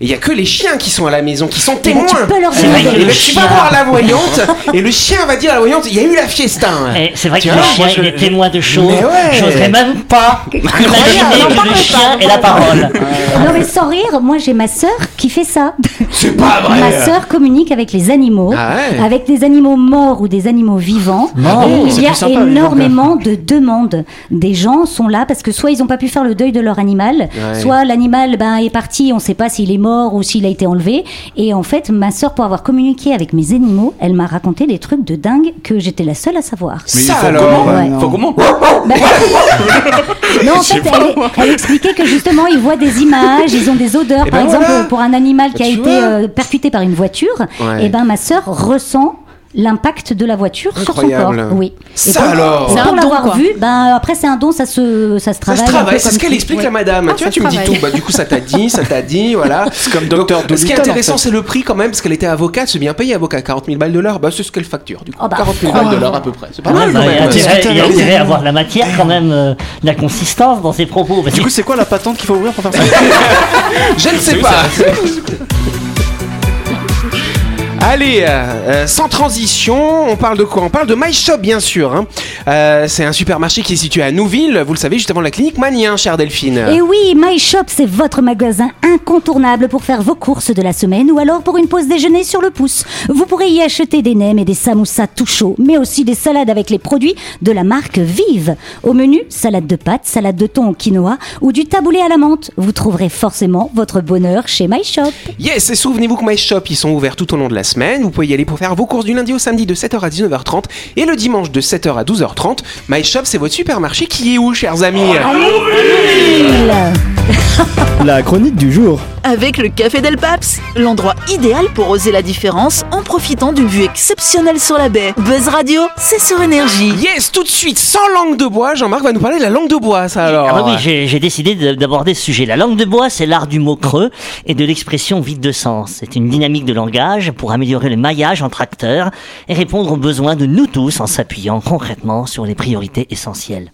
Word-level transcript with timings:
et 0.00 0.04
il 0.04 0.08
y 0.10 0.14
a 0.14 0.16
que 0.18 0.32
les 0.32 0.44
chiens 0.44 0.76
qui 0.78 0.90
sont 0.90 1.06
à 1.06 1.10
la 1.10 1.22
maison, 1.22 1.46
qui 1.46 1.60
sont 1.60 1.76
témoins. 1.76 2.04
tu 2.06 2.16
peux 2.26 2.40
leur 2.40 2.52
C'est 2.52 2.66
vrai 2.66 2.82
dire. 2.82 2.90
que 2.92 2.96
Et 2.96 3.00
le 3.00 3.06
ben, 3.06 3.14
tu 3.14 3.32
vas 3.34 3.46
voir 3.46 3.70
la 3.72 3.84
voyante, 3.84 4.40
et 4.72 4.80
le 4.80 4.90
chien 4.90 5.24
va 5.26 5.36
dire 5.36 5.50
à 5.52 5.54
la 5.54 5.60
voyante, 5.60 5.84
il 5.86 5.94
y 5.94 6.00
a 6.00 6.02
eu 6.02 6.14
la 6.16 6.26
fiesta. 6.26 6.68
Eh, 6.96 7.12
c'est 7.14 7.28
vrai 7.28 7.40
que 7.40 7.48
le 7.48 7.62
chien 7.74 7.88
je- 7.88 8.00
il 8.00 8.06
est 8.08 8.16
témoin 8.16 8.48
de 8.48 8.60
choses. 8.60 8.92
Ouais. 8.92 9.32
J'oserais 9.38 9.68
même 9.68 10.02
pas 10.04 10.44
imaginer 10.52 11.54
que 11.62 11.68
le 11.68 11.74
chien 11.76 12.18
ait 12.20 12.26
la 12.26 12.38
parole. 12.38 12.90
Non 13.44 13.52
mais 13.52 13.64
sans 13.64 13.88
rire, 13.88 14.20
moi 14.20 14.38
j'ai 14.38 14.52
ma 14.54 14.68
sœur 14.68 14.90
qui 15.16 15.28
fait 15.30 15.44
ça. 15.44 15.74
C'est 16.32 16.36
pas 16.38 16.60
vrai. 16.62 16.80
Ma 16.80 16.92
sœur 17.04 17.28
communique 17.28 17.72
avec 17.72 17.92
les 17.92 18.10
animaux, 18.10 18.52
Ah 18.56 18.74
ouais. 18.92 18.98
avec 19.04 19.26
des 19.26 19.44
animaux 19.44 19.76
morts 19.76 20.20
ou 20.20 20.28
des 20.28 20.46
animaux 20.48 20.76
vivants. 20.76 21.28
Et 21.36 21.90
c'est 21.90 21.96
il 21.98 22.02
y 22.04 22.06
a 22.06 22.14
sympa, 22.14 22.40
énormément 22.42 23.16
de 23.16 23.34
demandes. 23.34 24.04
Des 24.30 24.54
gens 24.54 24.86
sont 24.86 25.08
là 25.08 25.24
parce 25.26 25.42
que 25.42 25.52
soit 25.52 25.70
ils 25.70 25.78
n'ont 25.78 25.86
pas 25.86 25.96
pu 25.98 26.08
faire 26.08 26.24
le 26.24 26.34
deuil 26.34 26.52
de 26.52 26.60
leur 26.60 26.78
animal, 26.78 27.28
Ouais. 27.32 27.60
soit 27.60 27.84
l'animal 27.84 28.36
ben, 28.36 28.56
est 28.56 28.70
parti, 28.70 29.10
on 29.12 29.16
ne 29.16 29.20
sait 29.20 29.34
pas 29.34 29.48
s'il 29.48 29.70
est 29.72 29.78
mort 29.78 30.14
ou 30.14 30.22
s'il 30.22 30.44
a 30.46 30.48
été 30.48 30.66
enlevé. 30.66 31.04
Et 31.36 31.52
en 31.54 31.62
fait, 31.62 31.90
ma 31.90 32.10
sœur, 32.10 32.34
pour 32.34 32.44
avoir 32.44 32.62
communiqué 32.62 33.12
avec 33.12 33.32
mes 33.32 33.52
animaux, 33.52 33.94
elle 34.00 34.14
m'a 34.14 34.26
raconté 34.26 34.66
des 34.66 34.78
trucs 34.78 35.04
de 35.04 35.16
dingue 35.16 35.52
que 35.62 35.78
j'étais 35.78 36.04
la 36.04 36.14
seule 36.14 36.36
à 36.36 36.42
savoir. 36.42 36.82
Ça 36.86 37.14
faut 37.14 37.26
alors. 37.26 37.42
comment 37.64 37.72
Ouais. 37.72 37.90
Faut 38.00 38.08
comment 38.10 38.34
Ben, 38.86 38.96
non, 40.44 40.52
en 40.58 40.62
fait, 40.62 40.82
elle, 40.84 41.14
elle 41.44 41.50
expliquait 41.50 41.94
que 41.94 42.04
justement, 42.04 42.46
ils 42.46 42.58
voient 42.58 42.76
des 42.76 43.00
images, 43.02 43.52
ils 43.52 43.70
ont 43.70 43.74
des 43.74 43.96
odeurs. 43.96 44.24
Eh 44.26 44.30
Par 44.30 44.40
ben 44.40 44.46
exemple, 44.46 44.64
voilà. 44.66 44.84
pour 44.84 45.00
un 45.00 45.12
animal 45.12 45.52
qui 45.52 45.62
a 45.62 45.66
été. 45.68 45.90
Euh, 46.24 46.28
percuté 46.28 46.70
par 46.70 46.82
une 46.82 46.94
voiture, 46.94 47.34
Ouais. 47.60 47.86
et 47.86 47.88
ben 47.88 48.04
ma 48.04 48.16
sœur 48.16 48.42
ressent 48.46 49.16
l'impact 49.54 50.14
de 50.14 50.24
la 50.24 50.34
voiture 50.34 50.72
sur 50.78 50.94
son 50.94 51.08
corps. 51.10 51.34
Oui. 51.52 51.74
Ça 51.94 52.08
Et 52.08 52.22
pour- 52.22 52.22
alors. 52.32 52.66
pour 52.68 52.74
don, 52.86 52.94
l'avoir 52.94 53.36
vu, 53.36 53.48
ben 53.58 53.92
après 53.94 54.14
c'est 54.14 54.26
un 54.26 54.36
don, 54.36 54.50
ça 54.50 54.64
se 54.64 55.18
ça 55.18 55.34
se 55.34 55.40
Ça 55.40 55.40
travaille. 55.40 55.58
se 55.58 55.62
un 55.62 55.66
peu 55.66 55.72
travaille, 55.74 56.00
c'est 56.00 56.10
ce 56.10 56.18
qu'elle 56.18 56.32
explique 56.32 56.56
Ouais. 56.60 56.64
la 56.64 56.70
madame. 56.70 57.08
Ah, 57.10 57.12
tu 57.14 57.24
vois, 57.24 57.26
ça 57.26 57.30
tu 57.32 57.40
se 57.40 57.44
me 57.44 57.50
dis 57.50 57.58
tout. 57.70 57.76
Bah, 57.82 57.90
du 57.90 58.00
coup, 58.00 58.12
ça 58.12 58.24
t'a 58.24 58.40
dit, 58.40 58.70
ça 58.70 58.82
t'a 58.82 59.02
dit, 59.02 59.34
voilà. 59.34 59.66
C'est 59.72 59.92
comme 59.92 60.06
Donc, 60.06 60.26
Dr. 60.30 60.56
Ce 60.56 60.64
qui 60.64 60.72
est 60.72 60.76
en 60.76 60.80
intéressant, 60.80 61.18
fait. 61.18 61.24
c'est 61.24 61.30
le 61.30 61.42
prix 61.42 61.64
quand 61.64 61.74
même, 61.74 61.90
parce 61.90 62.00
qu'elle 62.00 62.14
était 62.14 62.24
avocate, 62.24 62.68
c'est 62.70 62.78
bien 62.78 62.94
payé 62.94 63.14
avocat, 63.14 63.42
40 63.42 63.66
000 63.66 63.76
balles 63.76 63.92
de 63.92 64.00
l'heure. 64.00 64.20
Bah, 64.20 64.30
c'est 64.34 64.42
ce 64.42 64.50
qu'elle 64.50 64.64
facture, 64.64 65.04
du 65.04 65.12
coup. 65.12 65.18
Oh, 65.22 65.28
bah, 65.28 65.36
40 65.36 65.56
000 65.60 65.70
balles 65.70 65.90
de 65.90 65.96
l'heure 65.96 66.14
à 66.16 66.22
peu 66.22 66.32
près. 66.32 66.48
C'est 66.54 66.62
pas 66.62 66.70
Ouais, 66.70 66.86
mal 66.86 66.92
bah, 66.94 67.00
quand 67.02 67.10
il 67.10 67.38
y 67.38 67.42
a 67.42 67.48
même. 67.48 67.56
intérêt, 67.58 67.60
il 67.72 67.76
y 67.76 67.80
a 67.80 67.84
Ouais. 67.86 67.92
intérêt 67.92 68.16
à 68.16 68.20
avoir 68.22 68.42
la 68.42 68.52
matière 68.52 68.86
quand 68.96 69.04
même, 69.04 69.30
euh, 69.30 69.52
de 69.82 69.86
la 69.86 69.94
consistance 69.94 70.62
dans 70.62 70.72
ses 70.72 70.86
propos. 70.86 71.22
Du 71.30 71.42
coup, 71.42 71.50
c'est 71.50 71.62
quoi 71.62 71.76
la 71.76 71.84
patente 71.84 72.16
qu'il 72.16 72.26
faut 72.26 72.36
ouvrir 72.36 72.54
pour 72.54 72.62
faire 72.62 72.72
ça? 72.72 72.80
Je 73.98 74.08
ne 74.08 74.18
sais 74.18 74.36
pas. 74.36 74.48
Allez, 77.84 78.20
euh, 78.22 78.26
euh, 78.28 78.86
sans 78.86 79.08
transition, 79.08 80.08
on 80.08 80.14
parle 80.16 80.38
de 80.38 80.44
quoi? 80.44 80.62
On 80.62 80.70
parle 80.70 80.86
de 80.86 80.94
My 80.94 81.12
Shop, 81.12 81.38
bien 81.38 81.58
sûr. 81.58 81.92
hein. 81.92 82.06
Euh, 82.46 82.86
c'est 82.88 83.04
un 83.04 83.12
supermarché 83.12 83.62
qui 83.62 83.72
est 83.72 83.76
situé 83.76 84.02
à 84.02 84.12
Nouville, 84.12 84.62
vous 84.64 84.72
le 84.72 84.78
savez, 84.78 84.98
juste 84.98 85.10
avant 85.10 85.20
la 85.20 85.32
clinique 85.32 85.58
Manien, 85.58 85.96
chère 85.96 86.16
Delphine. 86.16 86.58
Et 86.70 86.80
oui, 86.80 87.14
My 87.16 87.40
Shop, 87.40 87.64
c'est 87.66 87.86
votre 87.86 88.22
magasin 88.22 88.70
incontournable 88.84 89.68
pour 89.68 89.82
faire 89.82 90.00
vos 90.00 90.14
courses 90.14 90.54
de 90.54 90.62
la 90.62 90.72
semaine 90.72 91.10
ou 91.10 91.18
alors 91.18 91.42
pour 91.42 91.56
une 91.58 91.66
pause 91.66 91.88
déjeuner 91.88 92.22
sur 92.22 92.40
le 92.40 92.50
pouce. 92.50 92.84
Vous 93.08 93.26
pourrez 93.26 93.48
y 93.48 93.60
acheter 93.60 94.00
des 94.00 94.14
nems 94.14 94.38
et 94.38 94.44
des 94.44 94.54
samoussas 94.54 95.08
tout 95.08 95.26
chauds, 95.26 95.56
mais 95.58 95.76
aussi 95.76 96.04
des 96.04 96.14
salades 96.14 96.50
avec 96.50 96.70
les 96.70 96.78
produits 96.78 97.16
de 97.42 97.50
la 97.50 97.64
marque 97.64 97.98
Vive. 97.98 98.54
Au 98.84 98.92
menu, 98.92 99.22
salade 99.28 99.66
de 99.66 99.76
pâtes, 99.76 100.04
salade 100.06 100.36
de 100.36 100.46
thon 100.46 100.68
au 100.68 100.72
quinoa 100.72 101.18
ou 101.40 101.50
du 101.50 101.64
taboulé 101.66 102.00
à 102.00 102.08
la 102.08 102.16
menthe. 102.16 102.52
Vous 102.56 102.72
trouverez 102.72 103.08
forcément 103.08 103.72
votre 103.74 104.00
bonheur 104.00 104.46
chez 104.46 104.68
My 104.68 104.84
Shop. 104.84 105.10
Yes, 105.40 105.68
et 105.68 105.74
souvenez-vous 105.74 106.16
que 106.16 106.24
My 106.24 106.38
Shop, 106.38 106.62
ils 106.70 106.76
sont 106.76 106.90
ouverts 106.90 107.16
tout 107.16 107.34
au 107.34 107.36
long 107.36 107.48
de 107.48 107.54
la 107.54 107.64
semaine. 107.64 107.72
Vous 108.02 108.10
pouvez 108.10 108.26
y 108.28 108.34
aller 108.34 108.44
pour 108.44 108.58
faire 108.58 108.74
vos 108.74 108.86
courses 108.86 109.04
du 109.04 109.12
lundi 109.14 109.32
au 109.32 109.38
samedi 109.38 109.66
de 109.66 109.74
7h 109.74 110.00
à 110.00 110.08
19h30 110.08 110.64
et 110.96 111.04
le 111.04 111.16
dimanche 111.16 111.50
de 111.50 111.60
7h 111.60 111.96
à 111.98 112.04
12h30. 112.04 112.58
My 112.88 113.02
Shop, 113.04 113.20
c'est 113.24 113.38
votre 113.38 113.54
supermarché 113.54 114.06
qui 114.06 114.34
est 114.34 114.38
où, 114.38 114.54
chers 114.54 114.82
amis? 114.82 115.02
La 118.04 118.22
chronique 118.22 118.56
du 118.56 118.72
jour. 118.72 118.98
Avec 119.24 119.56
le 119.58 119.68
Café 119.68 120.00
Del 120.00 120.16
Paps, 120.16 120.58
l'endroit 120.74 121.14
idéal 121.30 121.66
pour 121.72 121.88
oser 121.90 122.10
la 122.10 122.22
différence 122.22 122.82
en 122.90 123.02
profitant 123.02 123.52
d'une 123.52 123.68
vue 123.68 123.84
exceptionnelle 123.84 124.58
sur 124.58 124.76
la 124.76 124.88
baie. 124.88 125.14
Buzz 125.16 125.46
Radio, 125.46 125.82
c'est 125.96 126.20
sur 126.20 126.42
énergie. 126.42 126.92
Yes, 127.00 127.30
tout 127.30 127.44
de 127.44 127.48
suite, 127.48 127.78
sans 127.78 128.00
langue 128.14 128.36
de 128.36 128.46
bois, 128.46 128.74
Jean-Marc 128.74 129.04
va 129.04 129.12
nous 129.12 129.20
parler 129.20 129.38
de 129.38 129.42
la 129.42 129.50
langue 129.50 129.68
de 129.68 129.76
bois, 129.76 130.08
ça 130.08 130.24
alors. 130.26 130.48
Ah 130.50 130.54
bah 130.54 130.64
oui, 130.66 130.72
j'ai 130.80 131.06
j'ai 131.06 131.20
décidé 131.20 131.54
de- 131.54 131.74
d'aborder 131.74 132.14
ce 132.14 132.22
sujet. 132.22 132.46
La 132.46 132.56
langue 132.56 132.76
de 132.76 132.84
bois, 132.84 133.08
c'est 133.10 133.26
l'art 133.26 133.46
du 133.46 133.60
mot 133.60 133.76
creux 133.76 134.10
et 134.46 134.54
de 134.54 134.64
l'expression 134.64 135.20
vide 135.20 135.38
de 135.40 135.52
sens. 135.52 135.92
C'est 136.00 136.16
une 136.16 136.28
dynamique 136.28 136.64
de 136.64 136.72
langage 136.72 137.30
pour 137.30 137.52
améliorer 137.52 137.61
le 137.62 137.96
maillage 137.96 138.42
entre 138.42 138.60
acteurs 138.60 139.10
et 139.48 139.54
répondre 139.54 139.92
aux 139.92 139.96
besoins 139.96 140.36
de 140.36 140.46
nous 140.46 140.66
tous 140.66 141.00
en 141.00 141.06
s'appuyant 141.06 141.60
concrètement 141.60 142.26
sur 142.26 142.44
les 142.44 142.54
priorités 142.54 143.06
essentielles. 143.10 143.72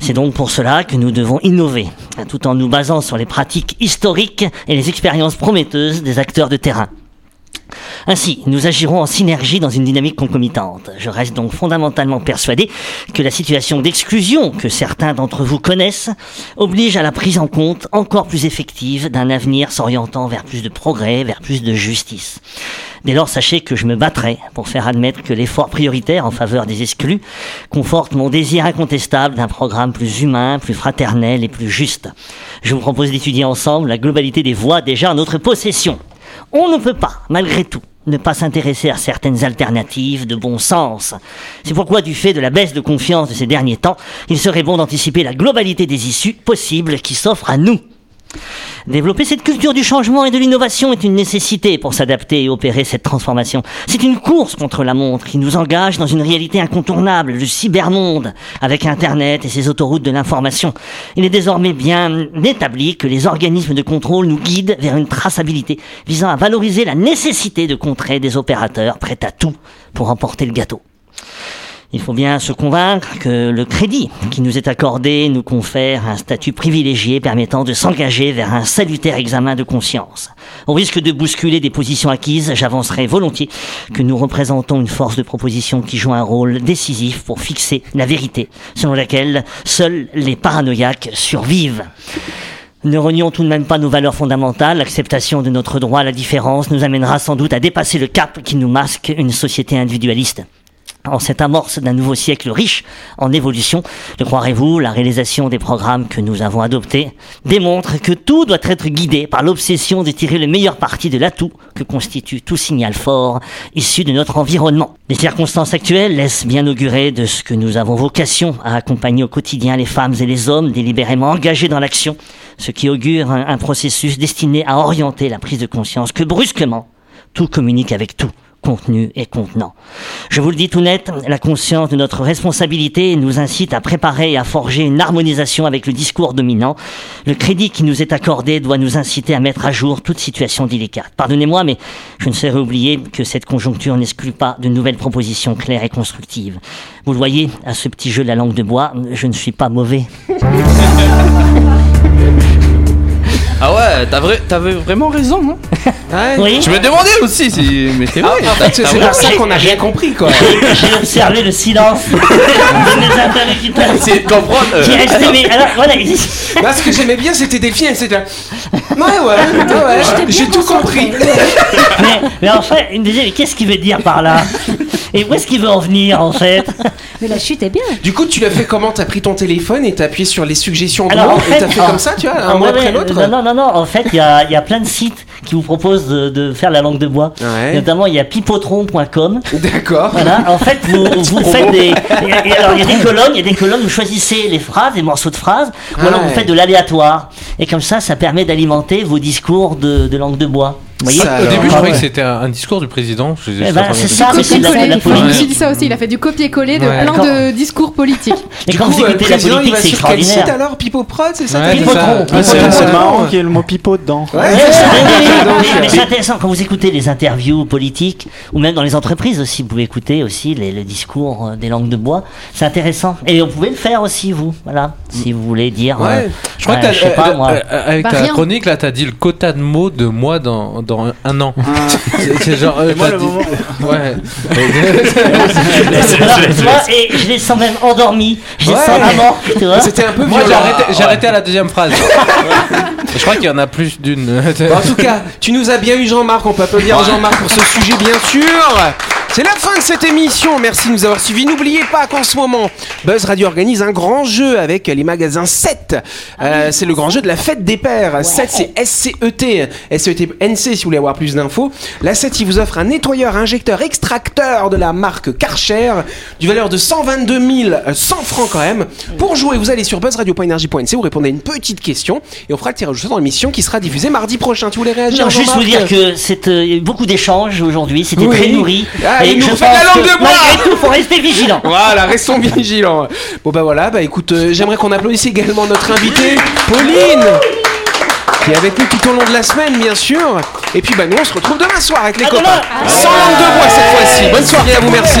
C'est 0.00 0.12
donc 0.12 0.34
pour 0.34 0.50
cela 0.50 0.84
que 0.84 0.96
nous 0.96 1.12
devons 1.12 1.38
innover, 1.42 1.86
tout 2.28 2.46
en 2.46 2.54
nous 2.54 2.68
basant 2.68 3.00
sur 3.00 3.16
les 3.16 3.26
pratiques 3.26 3.76
historiques 3.80 4.44
et 4.66 4.74
les 4.74 4.88
expériences 4.88 5.36
prometteuses 5.36 6.02
des 6.02 6.18
acteurs 6.18 6.48
de 6.48 6.56
terrain. 6.56 6.88
Ainsi, 8.06 8.42
nous 8.46 8.66
agirons 8.66 9.00
en 9.00 9.06
synergie 9.06 9.60
dans 9.60 9.70
une 9.70 9.84
dynamique 9.84 10.16
concomitante. 10.16 10.90
Je 10.98 11.10
reste 11.10 11.34
donc 11.34 11.52
fondamentalement 11.52 12.20
persuadé 12.20 12.70
que 13.14 13.22
la 13.22 13.30
situation 13.30 13.80
d'exclusion 13.80 14.50
que 14.50 14.68
certains 14.68 15.14
d'entre 15.14 15.44
vous 15.44 15.58
connaissent 15.58 16.10
oblige 16.56 16.96
à 16.96 17.02
la 17.02 17.12
prise 17.12 17.38
en 17.38 17.46
compte 17.46 17.88
encore 17.92 18.26
plus 18.26 18.44
effective 18.44 19.08
d'un 19.08 19.30
avenir 19.30 19.72
s'orientant 19.72 20.26
vers 20.26 20.44
plus 20.44 20.62
de 20.62 20.68
progrès, 20.68 21.24
vers 21.24 21.40
plus 21.40 21.62
de 21.62 21.74
justice. 21.74 22.40
Dès 23.04 23.14
lors, 23.14 23.28
sachez 23.28 23.60
que 23.60 23.74
je 23.74 23.86
me 23.86 23.96
battrai 23.96 24.38
pour 24.54 24.68
faire 24.68 24.86
admettre 24.86 25.22
que 25.22 25.32
l'effort 25.32 25.70
prioritaire 25.70 26.24
en 26.24 26.30
faveur 26.30 26.66
des 26.66 26.82
exclus 26.82 27.20
conforte 27.68 28.12
mon 28.12 28.30
désir 28.30 28.64
incontestable 28.64 29.34
d'un 29.34 29.48
programme 29.48 29.92
plus 29.92 30.22
humain, 30.22 30.60
plus 30.60 30.74
fraternel 30.74 31.42
et 31.42 31.48
plus 31.48 31.68
juste. 31.68 32.08
Je 32.62 32.74
vous 32.74 32.80
propose 32.80 33.10
d'étudier 33.10 33.44
ensemble 33.44 33.88
la 33.88 33.98
globalité 33.98 34.44
des 34.44 34.54
voies 34.54 34.82
déjà 34.82 35.10
en 35.10 35.14
notre 35.14 35.38
possession. 35.38 35.98
On 36.52 36.68
ne 36.68 36.76
peut 36.76 36.94
pas, 36.94 37.22
malgré 37.30 37.64
tout, 37.64 37.82
ne 38.06 38.16
pas 38.16 38.34
s'intéresser 38.34 38.90
à 38.90 38.96
certaines 38.96 39.44
alternatives 39.44 40.26
de 40.26 40.36
bon 40.36 40.58
sens. 40.58 41.14
C'est 41.64 41.74
pourquoi, 41.74 42.02
du 42.02 42.14
fait 42.14 42.34
de 42.34 42.40
la 42.40 42.50
baisse 42.50 42.74
de 42.74 42.80
confiance 42.80 43.28
de 43.28 43.34
ces 43.34 43.46
derniers 43.46 43.76
temps, 43.76 43.96
il 44.28 44.38
serait 44.38 44.62
bon 44.62 44.76
d'anticiper 44.76 45.22
la 45.22 45.34
globalité 45.34 45.86
des 45.86 46.08
issues 46.08 46.34
possibles 46.34 47.00
qui 47.00 47.14
s'offrent 47.14 47.48
à 47.48 47.56
nous. 47.56 47.80
Développer 48.88 49.24
cette 49.24 49.44
culture 49.44 49.74
du 49.74 49.84
changement 49.84 50.24
et 50.24 50.32
de 50.32 50.38
l'innovation 50.38 50.92
est 50.92 51.04
une 51.04 51.14
nécessité 51.14 51.78
pour 51.78 51.94
s'adapter 51.94 52.42
et 52.42 52.48
opérer 52.48 52.82
cette 52.82 53.04
transformation. 53.04 53.62
C'est 53.86 54.02
une 54.02 54.18
course 54.18 54.56
contre 54.56 54.82
la 54.82 54.92
montre 54.92 55.26
qui 55.26 55.38
nous 55.38 55.56
engage 55.56 55.98
dans 55.98 56.06
une 56.06 56.20
réalité 56.20 56.60
incontournable, 56.60 57.32
le 57.32 57.46
cybermonde, 57.46 58.34
avec 58.60 58.84
Internet 58.84 59.44
et 59.44 59.48
ses 59.48 59.68
autoroutes 59.68 60.02
de 60.02 60.10
l'information. 60.10 60.74
Il 61.14 61.24
est 61.24 61.30
désormais 61.30 61.72
bien 61.72 62.26
établi 62.42 62.96
que 62.96 63.06
les 63.06 63.28
organismes 63.28 63.74
de 63.74 63.82
contrôle 63.82 64.26
nous 64.26 64.38
guident 64.38 64.76
vers 64.80 64.96
une 64.96 65.06
traçabilité 65.06 65.78
visant 66.08 66.28
à 66.28 66.36
valoriser 66.36 66.84
la 66.84 66.96
nécessité 66.96 67.68
de 67.68 67.76
contrer 67.76 68.18
des 68.18 68.36
opérateurs 68.36 68.98
prêts 68.98 69.18
à 69.22 69.30
tout 69.30 69.54
pour 69.94 70.10
emporter 70.10 70.44
le 70.44 70.52
gâteau. 70.52 70.82
Il 71.94 72.00
faut 72.00 72.14
bien 72.14 72.38
se 72.38 72.52
convaincre 72.52 73.18
que 73.18 73.50
le 73.50 73.64
crédit 73.66 74.08
qui 74.30 74.40
nous 74.40 74.56
est 74.56 74.66
accordé 74.66 75.28
nous 75.28 75.42
confère 75.42 76.08
un 76.08 76.16
statut 76.16 76.54
privilégié 76.54 77.20
permettant 77.20 77.64
de 77.64 77.74
s'engager 77.74 78.32
vers 78.32 78.54
un 78.54 78.64
salutaire 78.64 79.16
examen 79.16 79.56
de 79.56 79.62
conscience. 79.62 80.30
Au 80.66 80.72
risque 80.72 80.98
de 80.98 81.12
bousculer 81.12 81.60
des 81.60 81.68
positions 81.68 82.08
acquises, 82.08 82.54
j'avancerai 82.54 83.06
volontiers 83.06 83.50
que 83.92 84.02
nous 84.02 84.16
représentons 84.16 84.80
une 84.80 84.88
force 84.88 85.16
de 85.16 85.22
proposition 85.22 85.82
qui 85.82 85.98
joue 85.98 86.14
un 86.14 86.22
rôle 86.22 86.62
décisif 86.62 87.24
pour 87.24 87.42
fixer 87.42 87.82
la 87.94 88.06
vérité, 88.06 88.48
selon 88.74 88.94
laquelle 88.94 89.44
seuls 89.66 90.08
les 90.14 90.34
paranoïaques 90.34 91.10
survivent. 91.12 91.84
Ne 92.84 92.96
renions 92.96 93.30
tout 93.30 93.42
de 93.42 93.48
même 93.48 93.66
pas 93.66 93.76
nos 93.76 93.90
valeurs 93.90 94.14
fondamentales. 94.14 94.78
L'acceptation 94.78 95.42
de 95.42 95.50
notre 95.50 95.78
droit 95.78 96.00
à 96.00 96.04
la 96.04 96.12
différence 96.12 96.70
nous 96.70 96.84
amènera 96.84 97.18
sans 97.18 97.36
doute 97.36 97.52
à 97.52 97.60
dépasser 97.60 97.98
le 97.98 98.06
cap 98.06 98.42
qui 98.42 98.56
nous 98.56 98.68
masque 98.68 99.12
une 99.16 99.30
société 99.30 99.78
individualiste. 99.78 100.42
En 101.04 101.18
cette 101.18 101.40
amorce 101.40 101.80
d'un 101.80 101.94
nouveau 101.94 102.14
siècle 102.14 102.48
riche 102.48 102.84
en 103.18 103.32
évolution, 103.32 103.82
le 104.20 104.24
croirez-vous, 104.24 104.78
la 104.78 104.92
réalisation 104.92 105.48
des 105.48 105.58
programmes 105.58 106.06
que 106.06 106.20
nous 106.20 106.42
avons 106.42 106.60
adoptés 106.60 107.10
démontre 107.44 108.00
que 108.00 108.12
tout 108.12 108.44
doit 108.44 108.58
être 108.62 108.86
guidé 108.86 109.26
par 109.26 109.42
l'obsession 109.42 110.04
de 110.04 110.12
tirer 110.12 110.38
le 110.38 110.46
meilleur 110.46 110.76
parti 110.76 111.10
de 111.10 111.18
l'atout 111.18 111.50
que 111.74 111.82
constitue 111.82 112.40
tout 112.40 112.56
signal 112.56 112.94
fort 112.94 113.40
issu 113.74 114.04
de 114.04 114.12
notre 114.12 114.38
environnement. 114.38 114.94
Les 115.08 115.16
circonstances 115.16 115.74
actuelles 115.74 116.14
laissent 116.14 116.46
bien 116.46 116.64
augurer 116.68 117.10
de 117.10 117.26
ce 117.26 117.42
que 117.42 117.54
nous 117.54 117.76
avons 117.76 117.96
vocation 117.96 118.54
à 118.62 118.76
accompagner 118.76 119.24
au 119.24 119.28
quotidien 119.28 119.76
les 119.76 119.86
femmes 119.86 120.14
et 120.20 120.26
les 120.26 120.48
hommes 120.48 120.70
délibérément 120.70 121.32
engagés 121.32 121.66
dans 121.68 121.80
l'action, 121.80 122.16
ce 122.58 122.70
qui 122.70 122.88
augure 122.88 123.32
un, 123.32 123.44
un 123.48 123.58
processus 123.58 124.18
destiné 124.18 124.64
à 124.66 124.78
orienter 124.78 125.28
la 125.28 125.40
prise 125.40 125.58
de 125.58 125.66
conscience 125.66 126.12
que 126.12 126.22
brusquement, 126.22 126.86
tout 127.34 127.48
communique 127.48 127.90
avec 127.90 128.16
tout 128.16 128.30
contenu 128.62 129.10
et 129.14 129.26
contenant. 129.26 129.74
Je 130.30 130.40
vous 130.40 130.50
le 130.50 130.56
dis 130.56 130.68
tout 130.68 130.80
net, 130.80 131.10
la 131.28 131.38
conscience 131.38 131.90
de 131.90 131.96
notre 131.96 132.22
responsabilité 132.22 133.16
nous 133.16 133.38
incite 133.38 133.74
à 133.74 133.80
préparer 133.80 134.32
et 134.32 134.38
à 134.38 134.44
forger 134.44 134.84
une 134.84 135.00
harmonisation 135.00 135.66
avec 135.66 135.86
le 135.86 135.92
discours 135.92 136.32
dominant. 136.32 136.76
Le 137.26 137.34
crédit 137.34 137.70
qui 137.70 137.82
nous 137.82 138.00
est 138.00 138.12
accordé 138.12 138.60
doit 138.60 138.78
nous 138.78 138.96
inciter 138.96 139.34
à 139.34 139.40
mettre 139.40 139.66
à 139.66 139.72
jour 139.72 140.00
toute 140.00 140.18
situation 140.18 140.66
délicate. 140.66 141.12
Pardonnez-moi, 141.16 141.64
mais 141.64 141.76
je 142.18 142.28
ne 142.28 142.34
saurais 142.34 142.60
oublier 142.60 142.98
que 142.98 143.24
cette 143.24 143.44
conjoncture 143.44 143.96
n'exclut 143.96 144.32
pas 144.32 144.56
de 144.60 144.68
nouvelles 144.68 144.96
propositions 144.96 145.54
claires 145.54 145.84
et 145.84 145.88
constructives. 145.88 146.58
Vous 147.04 147.12
le 147.12 147.18
voyez, 147.18 147.50
à 147.66 147.74
ce 147.74 147.88
petit 147.88 148.10
jeu 148.10 148.22
de 148.22 148.28
la 148.28 148.36
langue 148.36 148.54
de 148.54 148.62
bois, 148.62 148.92
je 149.10 149.26
ne 149.26 149.32
suis 149.32 149.52
pas 149.52 149.68
mauvais. 149.68 150.06
Ah 153.64 153.72
ouais, 153.72 154.18
vrai- 154.20 154.42
t'avais 154.48 154.72
vraiment 154.72 155.08
raison. 155.08 155.56
Ouais. 156.12 156.36
Oui. 156.36 156.60
je 156.62 156.68
me 156.68 156.78
demandais 156.78 157.08
aussi 157.22 157.50
si. 157.50 157.88
Mais 157.98 158.04
c'est 158.06 158.20
vrai. 158.20 158.32
En 158.46 158.54
fait, 158.54 158.84
c'est 158.86 158.98
pour 159.00 159.14
ça 159.14 159.30
qu'on 159.32 159.46
n'a 159.46 159.54
rien 159.56 159.76
compris, 159.76 160.12
quoi. 160.12 160.28
J'ai 160.74 160.94
observé 160.94 161.42
le 161.42 161.50
silence 161.50 162.00
de 162.10 163.00
mes 163.00 163.06
interlocuteurs. 163.06 163.94
C'est 163.98 164.22
de 164.24 164.28
comprendre. 164.28 164.66
euh, 164.74 164.84
resté, 164.84 165.24
mais 165.32 165.48
alors 165.48 165.68
voilà, 165.74 165.94
Là, 166.62 166.72
ce 166.74 166.82
que 166.82 166.92
j'aimais 166.92 167.16
bien, 167.16 167.32
c'était 167.32 167.58
Delphine, 167.58 167.86
elle 167.90 167.96
c'était. 167.96 168.16
Ouais, 168.16 169.00
ouais, 169.00 169.20
ouais, 169.24 169.84
ouais. 169.86 170.02
J'ai 170.28 170.48
tout 170.48 170.62
compris. 170.64 171.12
mais, 172.00 172.20
mais 172.42 172.50
enfin, 172.50 172.76
il 172.92 173.00
me 173.00 173.06
disait, 173.06 173.22
mais 173.24 173.30
qu'est-ce 173.30 173.56
qu'il 173.56 173.68
veut 173.68 173.78
dire 173.78 174.02
par 174.02 174.20
là? 174.20 174.42
Et 175.14 175.24
où 175.24 175.32
est-ce 175.32 175.46
qu'il 175.46 175.62
veut 175.62 175.70
en 175.70 175.78
venir 175.78 176.20
en 176.20 176.32
fait? 176.32 176.66
Mais 177.22 177.28
la 177.28 177.38
chute 177.38 177.62
est 177.62 177.70
bien. 177.70 177.82
Du 178.02 178.12
coup, 178.12 178.26
tu 178.26 178.40
l'as 178.40 178.50
fait 178.50 178.64
comment? 178.64 178.90
T'as 178.90 179.04
pris 179.04 179.22
ton 179.22 179.34
téléphone 179.34 179.84
et 179.84 179.94
t'as 179.94 180.04
appuyé 180.06 180.24
sur 180.24 180.44
les 180.44 180.54
suggestions 180.56 181.06
de 181.06 181.12
Alors, 181.12 181.34
en 181.34 181.36
et 181.38 181.40
fait, 181.40 181.58
t'as 181.60 181.68
fait 181.68 181.80
en- 181.80 181.86
comme 181.86 181.98
ça, 182.00 182.14
tu 182.18 182.26
vois, 182.26 182.40
un 182.42 182.60
ouais, 182.60 182.68
après 182.68 182.90
l'autre? 182.92 183.14
Non, 183.14 183.28
non, 183.28 183.42
non, 183.42 183.54
non, 183.54 183.62
en 183.74 183.86
fait, 183.86 184.04
il 184.12 184.16
y 184.16 184.20
a, 184.20 184.50
y 184.50 184.56
a 184.56 184.60
plein 184.62 184.80
de 184.80 184.86
sites 184.86 185.24
qui 185.44 185.54
vous 185.54 185.62
proposent 185.62 186.08
de, 186.08 186.28
de 186.30 186.52
faire 186.52 186.70
la 186.70 186.82
langue 186.82 186.98
de 186.98 187.06
bois. 187.06 187.32
Ouais. 187.40 187.74
Notamment, 187.74 188.06
il 188.06 188.14
y 188.14 188.18
a 188.18 188.24
pipotron.com. 188.24 189.40
D'accord. 189.52 190.10
Voilà, 190.12 190.44
en 190.48 190.58
fait, 190.58 190.78
vous, 190.88 191.04
vous 191.22 191.44
faites 191.44 191.70
des. 191.70 191.78
et- 191.88 192.48
et 192.48 192.56
alors, 192.56 192.72
il 192.76 192.78
y 192.80 192.82
a 192.82 192.96
des 192.96 193.02
colonnes, 193.04 193.30
il 193.34 193.36
y 193.36 193.40
a 193.40 193.48
des 193.50 193.54
colonnes, 193.54 193.80
vous 193.82 193.88
choisissez 193.88 194.48
les 194.48 194.58
phrases, 194.58 194.94
les 194.96 195.02
morceaux 195.02 195.30
de 195.30 195.36
phrases, 195.36 195.70
ou 195.96 196.00
alors 196.06 196.20
Ouais. 196.22 196.28
vous 196.28 196.34
faites 196.34 196.48
de 196.48 196.54
l'aléatoire. 196.54 197.30
Et 197.58 197.66
comme 197.66 197.80
ça, 197.80 198.00
ça 198.00 198.16
permet 198.16 198.44
d'alimenter 198.44 199.04
vos 199.04 199.18
discours 199.18 199.76
de, 199.76 200.08
de 200.08 200.16
langue 200.16 200.36
de 200.38 200.46
bois. 200.46 200.80
Vous 201.02 201.10
voyez 201.10 201.20
Ça, 201.20 201.38
Au 201.42 201.46
début, 201.50 201.66
je 201.68 201.72
Ah 201.72 201.76
croyais 201.76 201.92
que 201.94 202.00
c'était 202.00 202.22
un, 202.22 202.40
un 202.42 202.48
discours 202.48 202.80
du 202.80 202.86
président. 202.86 203.34
Je- 203.44 203.50
je- 203.52 203.64
Eh 203.68 203.72
ben, 203.72 203.84
c'est 203.92 204.08
ça, 204.08 204.30
mais 204.36 204.42
c'est 204.42 204.58
de 204.58 204.64
la, 204.64 204.86
la 204.86 204.96
politique. 204.98 205.48
dit 205.48 205.54
ça 205.54 205.70
aussi. 205.70 205.86
Il 205.86 205.92
a 205.92 205.96
fait 205.96 206.06
du 206.06 206.18
copier-coller 206.18 206.78
de 206.78 206.86
Ouais. 206.86 207.02
plein 207.02 207.12
Quand- 207.12 207.24
de 207.24 207.50
discours 207.50 207.92
politiques. 207.92 208.34
Et 208.68 208.70
Du 208.72 208.78
quand 208.78 208.84
coup, 208.86 208.92
vous 208.92 209.02
euh, 209.02 209.06
le 209.08 209.10
écoutez 209.14 209.24
la 209.30 209.36
président, 209.36 209.60
il 209.60 209.70
politique, 209.70 209.74
va 209.74 209.90
c'est 209.90 209.96
sur 209.96 210.08
quel 210.08 210.18
site 210.24 210.28
extraordinaire. 210.36 210.66
alors 210.66 210.76
Pipoprod, 210.76 211.30
c'est 211.34 211.48
ça 211.48 211.60
c'est 212.70 212.92
marrant 212.92 213.24
qu'il 213.24 213.36
y 213.36 213.40
ait 213.40 213.42
le 213.42 213.48
mot 213.48 213.62
pipeau 213.62 213.96
dedans. 213.96 214.26
Mais- 214.32 214.40
mais- 214.40 214.48
mais- 214.56 214.60
mais 215.80 215.86
euh, 215.86 215.88
c'est 215.88 216.00
intéressant 216.00 216.34
quand 216.40 216.48
vous 216.48 216.62
écoutez 216.62 216.90
les 216.90 217.08
interviews 217.08 217.64
politiques 217.64 218.28
ou 218.52 218.58
même 218.58 218.74
dans 218.74 218.82
les 218.82 218.94
entreprises 218.94 219.40
aussi, 219.40 219.62
vous 219.62 219.68
pouvez 219.68 219.82
écouter 219.82 220.22
aussi 220.22 220.54
les, 220.54 220.72
les 220.72 220.84
discours 220.84 221.48
euh, 221.48 221.56
des 221.56 221.68
langues 221.68 221.88
de 221.88 221.96
bois. 221.96 222.24
C'est 222.54 222.64
intéressant. 222.64 223.16
Et 223.26 223.40
vous 223.40 223.46
pouvez 223.48 223.70
le 223.70 223.76
faire 223.76 224.02
aussi 224.02 224.32
vous, 224.32 224.54
voilà, 224.64 224.94
si 225.08 225.32
vous 225.32 225.42
voulez 225.42 225.70
dire. 225.70 225.98
Euh, 226.00 226.26
Je 226.58 226.64
crois 226.64 226.76
que 226.76 226.86
euh, 226.86 226.90
euh, 226.90 227.60
euh, 227.72 227.82
avec 227.90 228.08
ta 228.08 228.28
chronique 228.28 228.64
là, 228.66 228.76
t'as 228.76 228.90
dit 228.90 229.04
le 229.04 229.12
quota 229.12 229.52
de 229.52 229.60
mots 229.60 229.90
de 229.90 230.06
moi 230.06 230.38
dans, 230.38 230.82
dans 230.96 231.12
un 231.24 231.40
an. 231.40 231.54
C'est- 232.18 232.42
C'est 232.44 232.56
genre. 232.56 232.78
euh, 232.78 232.90
Et 232.90 232.94
moi, 232.94 233.08
le 233.10 233.18
dit- 233.18 233.24
moment- 233.26 233.40
Ouais. 233.90 234.14
Et 236.88 237.16
je 237.16 237.28
les 237.28 237.38
sens 237.38 237.58
même 237.58 237.74
endormis, 237.82 238.38
je 238.58 238.66
les 238.68 238.72
Ouais. 238.74 238.78
sens 238.80 239.00
amants, 239.10 239.36
tu 239.58 239.64
vois. 239.64 239.80
C'était 239.80 240.04
un 240.06 240.12
peu 240.12 240.24
Moi, 240.24 240.40
j'ai 240.42 240.46
violent. 240.48 240.60
arrêté, 240.62 240.92
j'ai 240.96 241.02
arrêté 241.04 241.26
à 241.26 241.32
la 241.32 241.40
deuxième 241.40 241.68
phrase. 241.68 241.92
je 243.16 243.20
crois 243.22 243.34
qu'il 243.36 243.44
y 243.44 243.50
en 243.50 243.58
a 243.58 243.66
plus 243.66 244.00
d'une. 244.00 244.26
Bon, 244.40 244.76
en 244.76 244.80
tout 244.80 244.94
cas, 244.94 245.22
tu 245.40 245.52
nous 245.52 245.70
as 245.70 245.78
bien 245.78 245.96
eu 245.96 246.06
Jean-Marc, 246.06 246.44
on 246.46 246.52
peut 246.52 246.62
applaudir 246.64 247.02
Jean-Marc 247.04 247.36
pour 247.36 247.50
ce 247.50 247.60
sujet 247.60 247.94
bien 247.98 248.18
sûr. 248.28 248.42
C'est 249.34 249.44
la 249.44 249.50
fin 249.52 249.74
de 249.78 249.82
cette 249.82 250.04
émission, 250.04 250.58
merci 250.58 250.88
de 250.88 250.92
nous 250.92 251.06
avoir 251.06 251.18
suivis. 251.18 251.46
N'oubliez 251.46 251.80
pas 251.90 252.06
qu'en 252.06 252.22
ce 252.22 252.36
moment, 252.36 252.70
Buzz 253.06 253.24
Radio 253.24 253.46
organise 253.46 253.80
un 253.80 253.90
grand 253.90 254.24
jeu 254.24 254.58
avec 254.58 254.88
les 254.88 255.04
magasins 255.04 255.46
7. 255.46 255.96
Euh, 256.42 256.68
c'est 256.70 256.84
le 256.84 256.94
grand 256.94 257.08
jeu 257.08 257.22
de 257.22 257.28
la 257.28 257.36
fête 257.36 257.64
des 257.64 257.78
pères. 257.78 258.22
7 258.22 258.50
c'est 258.50 258.72
S-C-E-T, 258.76 259.68
S-E-T-N-C 259.90 260.76
si 260.76 260.82
vous 260.82 260.88
voulez 260.88 260.98
avoir 260.98 261.14
plus 261.14 261.34
d'infos. 261.34 261.72
La 262.02 262.14
7 262.14 262.40
il 262.40 262.46
vous 262.46 262.58
offre 262.58 262.76
un 262.76 262.84
nettoyeur 262.84 263.34
injecteur 263.38 263.80
extracteur 263.80 264.68
de 264.68 264.76
la 264.76 264.92
marque 264.92 265.34
Karcher 265.38 265.94
du 266.38 266.46
valeur 266.46 266.68
de 266.68 266.76
122 266.76 267.40
100 267.94 268.16
francs 268.16 268.50
quand 268.52 268.58
même. 268.58 268.84
Pour 269.16 269.34
jouer, 269.34 269.56
vous 269.56 269.70
allez 269.70 269.84
sur 269.84 269.98
buzzradio.energie.nc, 269.98 270.94
vous 270.94 271.00
répondez 271.00 271.28
à 271.28 271.30
une 271.30 271.40
petite 271.40 271.80
question 271.80 272.20
et 272.50 272.52
on 272.52 272.58
fera 272.58 272.68
le 272.72 272.76
tirage 272.76 273.02
dans 273.04 273.16
l'émission 273.16 273.50
qui 273.50 273.62
sera 273.62 273.80
diffusée 273.80 274.10
mardi 274.10 274.36
prochain. 274.36 274.68
Tu 274.68 274.78
voulais 274.78 274.92
réagir 274.92 275.24
Non, 275.24 275.30
juste 275.30 275.54
vous 275.54 275.64
dire 275.64 275.88
que 275.88 276.16
c'est 276.16 276.48
euh, 276.48 276.80
beaucoup 276.82 277.06
d'échanges 277.06 277.62
aujourd'hui, 277.62 278.04
c'était 278.04 278.26
Oui. 278.26 278.36
très 278.36 278.48
nourri. 278.48 278.86
Ah, 279.06 279.21
il 279.24 279.38
nous 279.38 279.56
fait 279.56 279.56
de 279.56 279.60
la 279.60 279.84
langue 279.84 280.02
de 280.02 280.18
bois 280.18 280.28
Malgré 280.32 280.70
tout, 280.70 280.76
faut 280.76 280.88
rester 280.88 281.20
vigilant. 281.20 281.60
Voilà, 281.72 282.04
restons 282.06 282.38
vigilants. 282.38 283.08
Bon 283.44 283.50
bah 283.50 283.62
voilà, 283.62 283.90
bah 283.90 284.02
écoute, 284.02 284.32
euh, 284.32 284.52
j'aimerais 284.52 284.76
qu'on 284.76 284.92
applaudisse 284.92 285.26
également 285.26 285.66
notre 285.66 285.90
invitée, 285.92 286.36
Pauline, 286.68 287.24
qui 288.44 288.50
est 288.52 288.56
avec 288.56 288.78
nous 288.78 288.86
tout 288.86 289.08
au 289.08 289.12
long 289.12 289.24
de 289.24 289.32
la 289.32 289.42
semaine, 289.42 289.76
bien 289.78 289.94
sûr. 289.94 290.40
Et 290.74 290.82
puis 290.82 290.94
bah 290.94 291.06
nous 291.06 291.16
on 291.20 291.24
se 291.24 291.34
retrouve 291.34 291.58
demain 291.58 291.80
soir 291.80 292.00
avec 292.04 292.18
les 292.18 292.26
copains. 292.26 292.60
Sans 292.86 293.10
langue 293.10 293.38
de 293.38 293.58
bois 293.58 293.68
cette 293.68 293.96
fois-ci. 293.96 294.30
Bonne 294.32 294.46
soirée 294.46 294.74
à 294.74 294.80
vous, 294.80 294.90
merci. 294.90 295.20